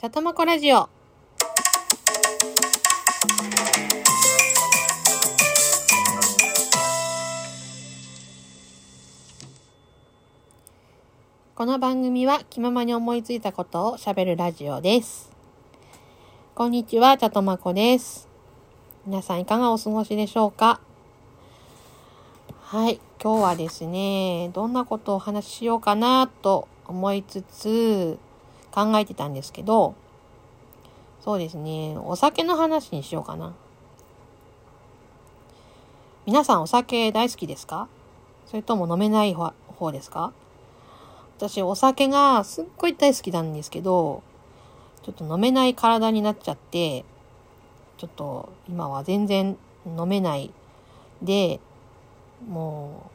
[0.00, 0.88] さとまこラジオ。
[11.56, 15.32] この番組は気ままに思いついたことをしゃべるラジオです。
[16.54, 18.28] こんにちは、ちゃとまこです。
[19.04, 20.80] 皆さんいかがお過ごしでしょうか？
[22.62, 28.16] はい、今日はですね、どんなことをお話ししようかなと思いつつ
[28.78, 29.96] 考えてたんですけど、
[31.20, 33.52] そうですね、お酒の話にしようかな。
[36.26, 37.88] 皆さんお酒大好きですか？
[38.46, 40.32] それとも飲めない方ですか？
[41.38, 44.22] 私お酒がすっごい大好きなんですけど、
[45.02, 47.04] ちょっと飲めない体になっちゃって、
[47.96, 50.52] ちょっと今は全然飲めない
[51.20, 51.58] で、
[52.48, 53.10] もう、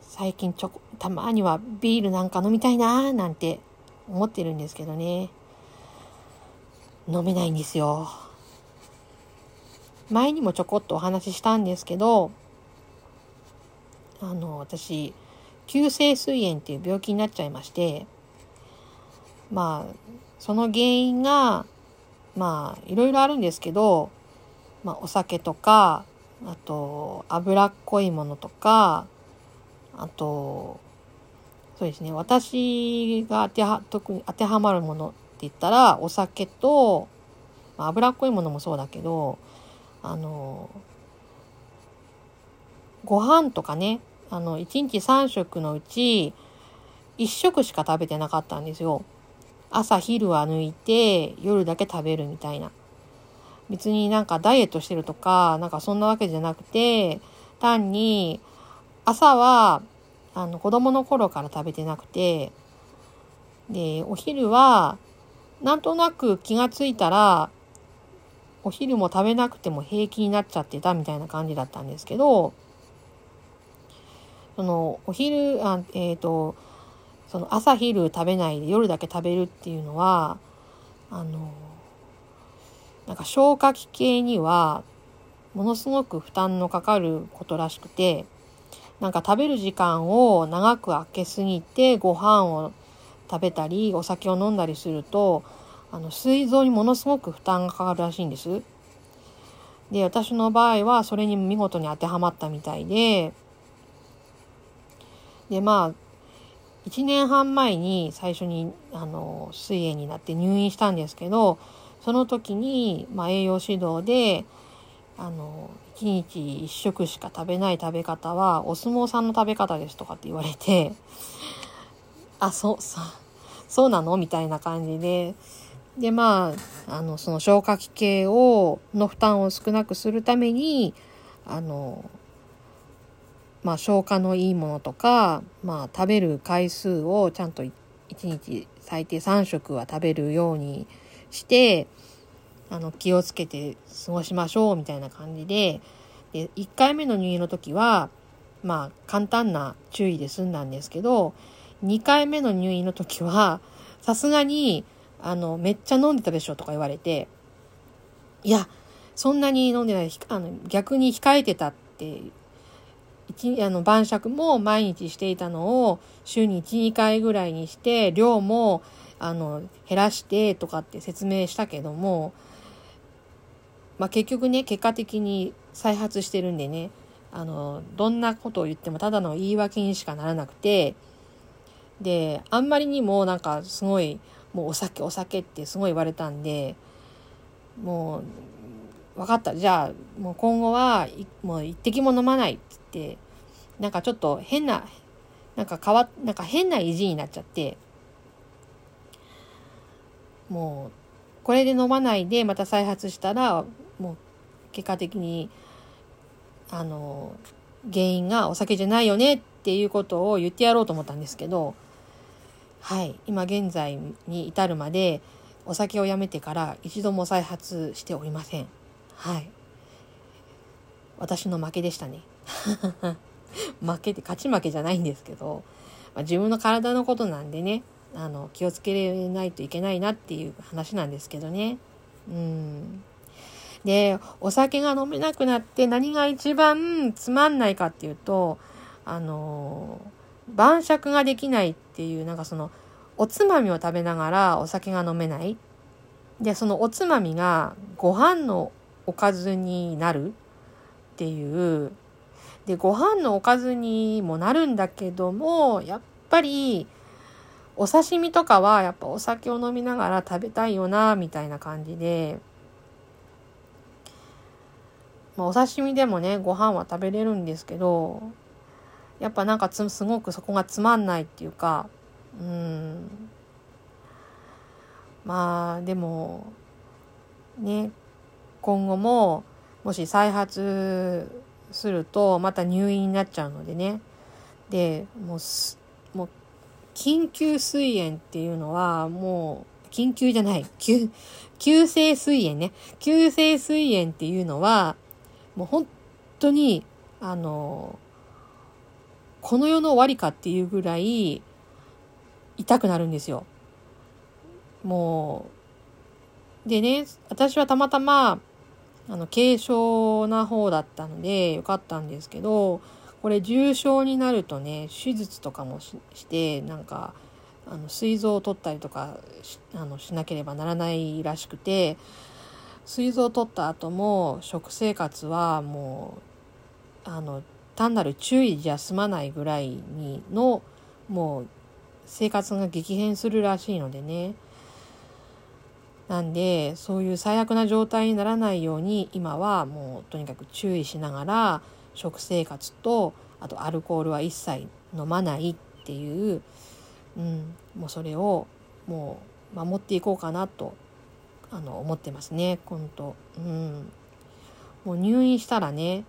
[0.00, 3.60] 最近ちょこ、たまにはビールなんか飲みたいなーなんて
[4.10, 5.30] 思ってるんですけどね。
[7.08, 8.08] 飲めないんですよ。
[10.10, 12.30] 前にもちょこっとお話ししたんですけど、
[14.20, 15.12] あの、私、
[15.66, 18.06] 急性膵炎っていう病気になっちゃいまして、
[19.52, 19.94] まあ、
[20.38, 21.66] その原因が、
[22.36, 24.10] まあ、いろいろあるんですけど、
[24.84, 26.04] まあ、お酒とか、
[26.46, 29.06] あと、脂っこいものとか、
[29.96, 30.80] あと、
[31.78, 37.06] そうですね、私が当ては、特に当てはまるものって言ったら、お酒と、
[37.76, 39.38] まあ、脂っこいものもそうだけど、
[40.02, 40.70] あの、
[43.04, 46.32] ご飯とかね、あの、1日3食のうち、
[47.16, 49.04] 1食しか食べてなかったんですよ。
[49.70, 52.72] 朝昼は抜いて、夜だけ食べるみたいな。
[53.70, 57.20] 別になんかダイエットしてるとか、なんかそんなわけじゃなくて、
[57.60, 58.40] 単に、
[59.04, 59.80] 朝は、
[60.38, 62.52] あの、子供の頃から食べてなくて、
[63.68, 64.96] で、お昼は、
[65.62, 67.50] なんとなく気がついたら、
[68.62, 72.52] お昼も食べなくても平気になっちゃってたみたいな感じだったんですけど、
[74.54, 76.54] その、お昼、あえっ、と、
[77.26, 80.38] その朝昼食べないで夜だけ食べるっていうのは、
[81.10, 81.52] あの、
[83.08, 84.84] なんか消化器系には、
[85.54, 88.24] ものすごく負担のかかることらしくて、
[89.00, 92.72] なんか食べる時間を長く空けすぎてご飯を
[93.30, 95.44] 食べたりお酒を飲んだりすると、
[95.92, 98.62] あの、膵臓にものすごく負担がかかるらしいんです。
[99.92, 103.32] で、私の場合はそれに見事に当てはまったみたいで、
[105.48, 111.58] で、まあ、1年半前に最初に、あの、膵炎になって入院したんですけど、
[112.02, 114.44] その時に、まあ、栄養指導で、
[115.18, 120.92] あの、1日1食しか食べない食べ方は、お相撲さんの食べ方ですとかって言われて、
[122.38, 123.04] あ、そう、そう、
[123.68, 125.34] そうなのみたいな感じで、
[125.98, 126.54] で、ま
[126.86, 130.94] あ、あの、その消化器系を、の負担を少なくするために、
[131.44, 132.04] あの、
[133.64, 137.72] まあ、消化のいいものとか、まあ、食べる回数をちゃんと1
[138.22, 140.86] 日最低3食は食べるように
[141.32, 141.88] して、
[142.70, 145.80] あの、気をつけて過ごしましょうみたいな感じで、
[146.32, 148.10] で、1回目の入院の時は、
[148.62, 151.32] まあ、簡単な注意で済んだんですけど、
[151.84, 153.60] 2回目の入院の時は、
[154.02, 154.84] さすがに、
[155.22, 157.28] あの、めっちゃ飲んでたでしょとか言われて、
[158.44, 158.68] いや、
[159.14, 162.22] そんなに飲んでない、あの、逆に控えてたって
[163.28, 168.82] 一あの晩酌も毎日していたのを週に1、2回ぐらいにして、量も
[169.18, 172.32] あの減らしてとかって説明したけども、
[173.98, 176.90] まあ、結局ね、結果的に再発してるんでね、
[177.32, 180.94] あの、どんなことを言ってもただの言い訳にしかならなくて、
[182.00, 184.20] で、あんまりにもなんかすごい、
[184.52, 186.76] もうお酒お酒ってすごい言われたんで、
[187.82, 188.22] もう、
[189.18, 189.54] 分かった。
[189.56, 191.08] じゃあ、もう今後は、
[191.42, 192.60] もう一滴も飲まないって
[192.92, 193.18] 言って、
[193.80, 194.84] なんかちょっと変な、
[195.56, 197.76] なんか変わ、なんか変な意地になっちゃって、
[200.48, 203.64] もう、これで飲まないでまた再発したら、
[203.98, 204.16] もう
[204.72, 205.50] 結果的に、
[206.70, 207.32] あの、
[207.92, 211.74] 原因がお酒じゃないよねっていうことを言ってやろうと思ったんですけど、
[212.80, 215.20] はい、今現在に至るまで
[215.66, 218.66] お酒をやめてから一度も再発しておりません。
[219.16, 219.50] はい。
[221.18, 222.20] 私の負けでしたね。
[223.84, 225.62] 負けて、勝ち負けじゃないんですけど、
[226.14, 227.82] まあ、自分の体のことなんでね、
[228.14, 231.78] あの、気をつけないといけないなっていう話なんですけどね。
[232.28, 233.02] うん。
[233.84, 238.58] で、お酒が飲めなくなって何が一番つまんないかっていうと、
[239.04, 240.00] あの、
[240.48, 242.70] 晩酌ができないっていう、なんかその、
[243.16, 245.56] おつまみを食べながらお酒が飲めない。
[246.40, 248.70] で、そのおつまみがご飯の
[249.06, 250.32] おかずになるっ
[251.16, 251.90] ていう。
[252.66, 256.86] で、ご飯のおかずにもなるんだけども、やっぱり
[257.76, 262.38] お刺身とかはやっぱお酒を飲みながら食べたいよな、みたいな感じで、
[265.38, 268.20] まあ、お刺身でもね、ご飯は食べれるんですけど、
[269.20, 271.88] やっぱなんかすごくそこがつまんないっていうか、
[272.40, 273.08] うん。
[275.24, 276.44] まあ、でも、
[277.56, 277.92] ね、
[278.60, 279.44] 今後も、
[279.84, 281.30] もし再発
[281.70, 284.00] すると、また入院になっちゃうのでね。
[284.70, 285.38] で、もう
[286.18, 286.28] もう、
[286.94, 291.08] 緊急膵炎っていうのは、もう、緊急じゃない、急、
[291.60, 292.72] 急性膵炎ね。
[292.98, 294.96] 急性膵炎っていうのは、
[295.58, 295.86] もう本
[296.38, 296.84] 当に、
[297.20, 297.98] あの、
[299.40, 301.42] この世の終わりかっていうぐらい
[302.56, 303.44] 痛くなるんですよ。
[304.84, 305.46] も
[306.64, 308.38] う、でね、私はたまたま、
[309.08, 312.80] あの、軽症な方だったのでよかったんですけど、
[313.20, 315.96] これ重症になるとね、手術とかもし
[316.28, 317.14] て、なんか、
[317.68, 321.96] あの、膵臓を取ったりとかしあのしなければならないらしくて、
[322.88, 326.16] 膵臓を取った後も食生活はも
[327.04, 327.42] うあの
[327.76, 330.62] 単なる注意じゃ済まないぐらいにの
[331.06, 331.46] もう
[332.06, 334.34] 生活が激変するらしいのでね。
[336.08, 341.60] なんでそういう最悪な状態にならないように今はもうとにかく注意しながら
[341.92, 346.40] 食生活とあとアルコールは一切飲まないっていう、
[347.18, 348.46] うん、もうそれを
[348.86, 349.20] も
[349.54, 350.72] う守っていこうかなと
[351.50, 353.90] あの思ってますね本当うん。
[354.84, 356.04] もう入院したらね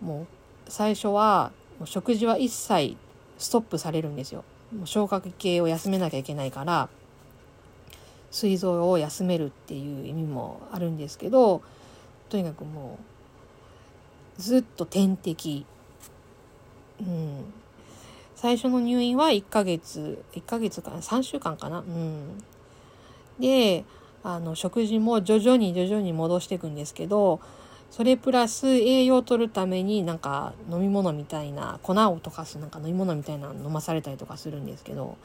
[0.00, 0.26] もう
[0.68, 2.96] 最初はもう食事は一切
[3.38, 4.44] ストップされるんですよ。
[4.74, 6.88] もう消化器系を休めなきゃいけないから
[8.30, 11.62] 膵臓を休めるっていう意味もあるんですけど
[12.28, 12.98] とにかくも
[14.38, 15.64] うずっと点滴。
[17.00, 17.44] うん。
[18.34, 21.80] 最初の入院は1ヶ月1ヶ月かな3週間かな。
[21.80, 22.42] うん。
[23.38, 23.84] で
[24.28, 27.40] あの食事も徐々に徐々に戻していくんですけど
[27.92, 35.16] それプラス栄養を取るためになんか飲み物みたいな粉を溶かすなんか飲み物みたいなの飲まされたりとかするんですけど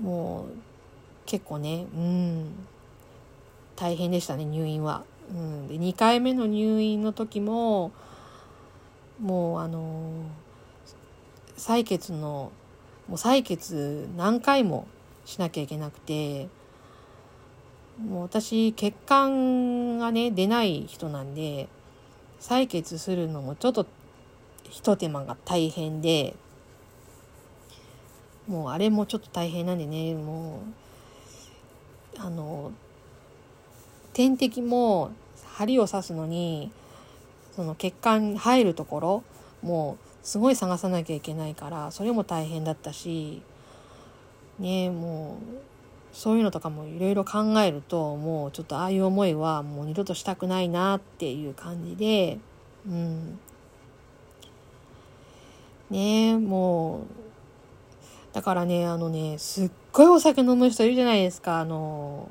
[0.00, 0.46] もう
[1.24, 2.66] 結構ねうん
[3.76, 5.04] 大変でしたね入院は。
[5.30, 7.92] うん、で2回目の入院の時も
[9.20, 10.10] もうあの
[11.56, 12.50] 採血の
[13.08, 14.88] もう採血何回も
[15.24, 16.48] しなきゃいけなくて
[17.98, 21.68] もう私血管がね出ない人なんで
[22.40, 23.86] 採血するのもちょっと
[24.70, 26.34] 一手間が大変で
[28.48, 30.62] もうあれもちょっと大変なんでねも
[32.16, 32.72] うあの
[34.12, 35.12] 点滴も
[35.54, 36.70] 針を刺すのに
[37.54, 39.24] その血管入るところ
[39.62, 43.42] もうすごい探さなきゃいけないからそれも大変だったし
[44.58, 45.73] ねもう
[46.14, 52.38] そういうのとかもいろいろ考えるともうちょっとああいう思いはもう二度としたくないなっていう感じで
[52.86, 53.38] うん。
[55.90, 57.04] ねえもう
[58.32, 61.60] だからねあのねすっごいお酒飲む人いるじゃないですか。
[61.60, 62.28] あの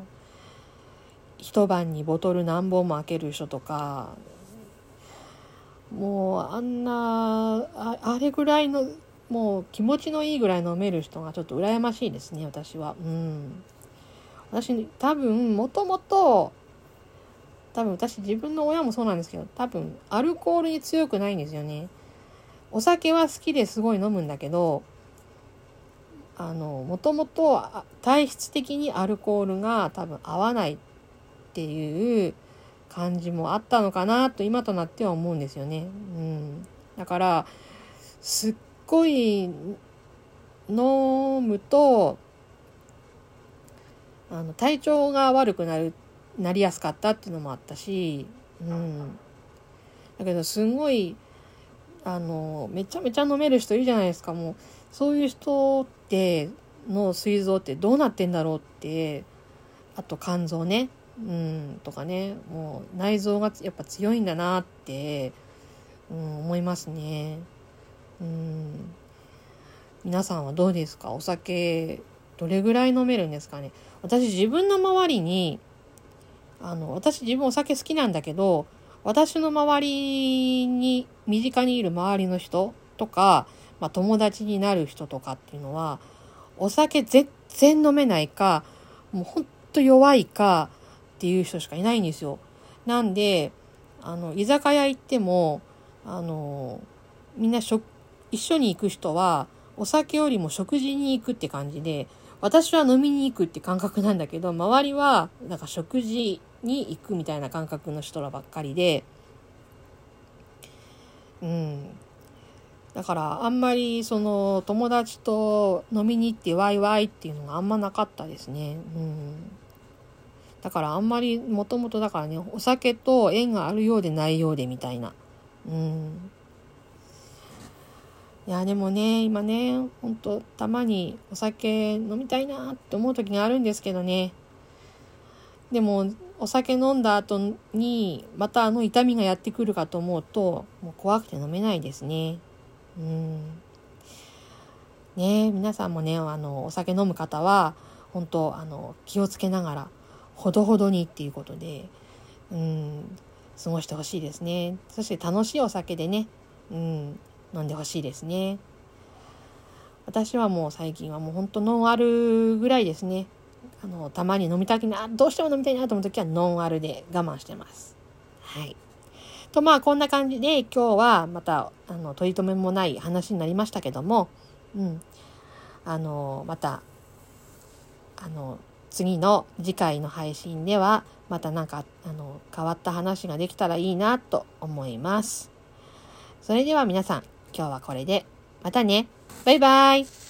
[1.37, 4.15] 一晩にボトル何本も開ける人とか。
[5.93, 8.89] もうあんなああれぐらいの
[9.29, 12.95] もう気持ちのいいぐらい飲める人がちょっと羨ましいですね私は。
[12.99, 13.63] うん。
[14.53, 16.51] 私多分もともと
[17.73, 21.87] 多分私自分の親もそうなんですけど多分アルコールに強くないんですよね
[22.71, 24.83] お酒は好きですごい飲むんだけど
[26.37, 27.63] あのもともと
[28.03, 30.77] 体質的にアルコールが多分合わないっ
[31.53, 32.33] ていう
[32.89, 35.87] 感じもあったのかなと今となっては思うんですよね。
[36.15, 36.67] うん、
[36.97, 37.45] だから
[38.21, 38.55] すっ
[38.85, 39.49] ごい
[40.69, 42.17] 飲むと
[44.33, 45.93] あの体調が悪くなる
[46.39, 48.25] なりやすかったっていうのもあったし、
[48.61, 49.17] うん、
[50.17, 51.15] だけどすごい
[52.03, 54.33] あのめちゃめちゃ飲める人いるじゃないですか。
[54.33, 54.55] もう
[54.91, 56.49] そういう人って
[56.89, 59.23] の膵臓ってどうなってんだろうって
[59.95, 60.89] あと肝臓ね。
[61.19, 62.35] うんとかね。
[62.51, 65.31] もう内臓がやっぱ強いんだなって、
[66.09, 67.37] うん、思いますね。
[68.19, 68.91] うん。
[70.03, 71.11] 皆さんはどうですか？
[71.11, 72.01] お酒
[72.37, 73.71] どれぐらい飲めるんですかね
[74.01, 75.59] 私自分の周りに
[76.61, 78.65] あの私自分お酒好きなんだけど
[79.03, 83.47] 私の周りに身近にいる周りの人とか、
[83.79, 85.99] まあ、友達になる人とかっていうのは
[86.57, 88.63] お酒全然飲めないか、
[89.11, 90.69] もうほんと弱いか
[91.15, 92.39] っていう人しかいないんですよ。
[92.85, 93.51] なんで、
[94.01, 95.61] あの、居酒屋行っても、
[96.05, 96.81] あの、
[97.37, 97.81] みんな一
[98.37, 99.47] 緒に行く人は、
[99.77, 102.07] お酒よりも食事に行くって感じで、
[102.43, 109.05] 私は飲みに行くって感覚なんだけど、周りはなんか食事に行くみたいな感覚の人らばっかりで、
[111.41, 111.89] うん。
[112.93, 118.75] だからあんまりその友達と飲みに行ってワイワイっていうのがあんまなかったですね。
[118.93, 119.35] うん。
[120.61, 125.13] だからあんまりもともとだからね、お酒と縁があるようでないようでみたいな。
[125.65, 126.29] うん。
[128.45, 134.33] いや、でもね、今ね、ほんと、たまにお酒飲みたいなって思う時があるんですけどね。
[135.71, 142.37] でも、お酒飲んだ後に、またあの痛みがやってくるかと思うと、もう怖くて飲めないですね。
[142.97, 143.61] うん。
[145.15, 147.75] ね皆さんもね、あの、お酒飲む方は、
[148.11, 149.87] 本当あの、気をつけながら、
[150.35, 151.87] ほどほどにっていうことで、
[152.51, 153.17] うん、
[153.63, 154.75] 過ごしてほしいですね。
[154.89, 156.27] そして楽しいお酒でね、
[156.71, 157.19] うん、
[157.53, 158.57] 飲んでほしいですね。
[160.05, 163.25] 私はもう最近はもうほんとノンアルぐらいですね。
[163.83, 167.95] あの、たまに飲みたくな、どうしても飲みたいなと思う時はノンアルで我慢してます。
[168.41, 168.75] はい。
[169.51, 174.27] とまあこんな感じで今日はまたあの取り留めもない話になりましたけども、
[174.75, 175.01] うん。
[175.85, 176.81] あの、また、
[178.17, 178.57] あの、
[178.93, 185.49] 次の次回の配信ではまたなんかあの変わった話ができたらいいなと思います。
[186.43, 187.23] それでは皆さん
[187.55, 188.25] 今日はこれで。
[188.63, 189.07] またね。
[189.45, 190.22] バイバイ。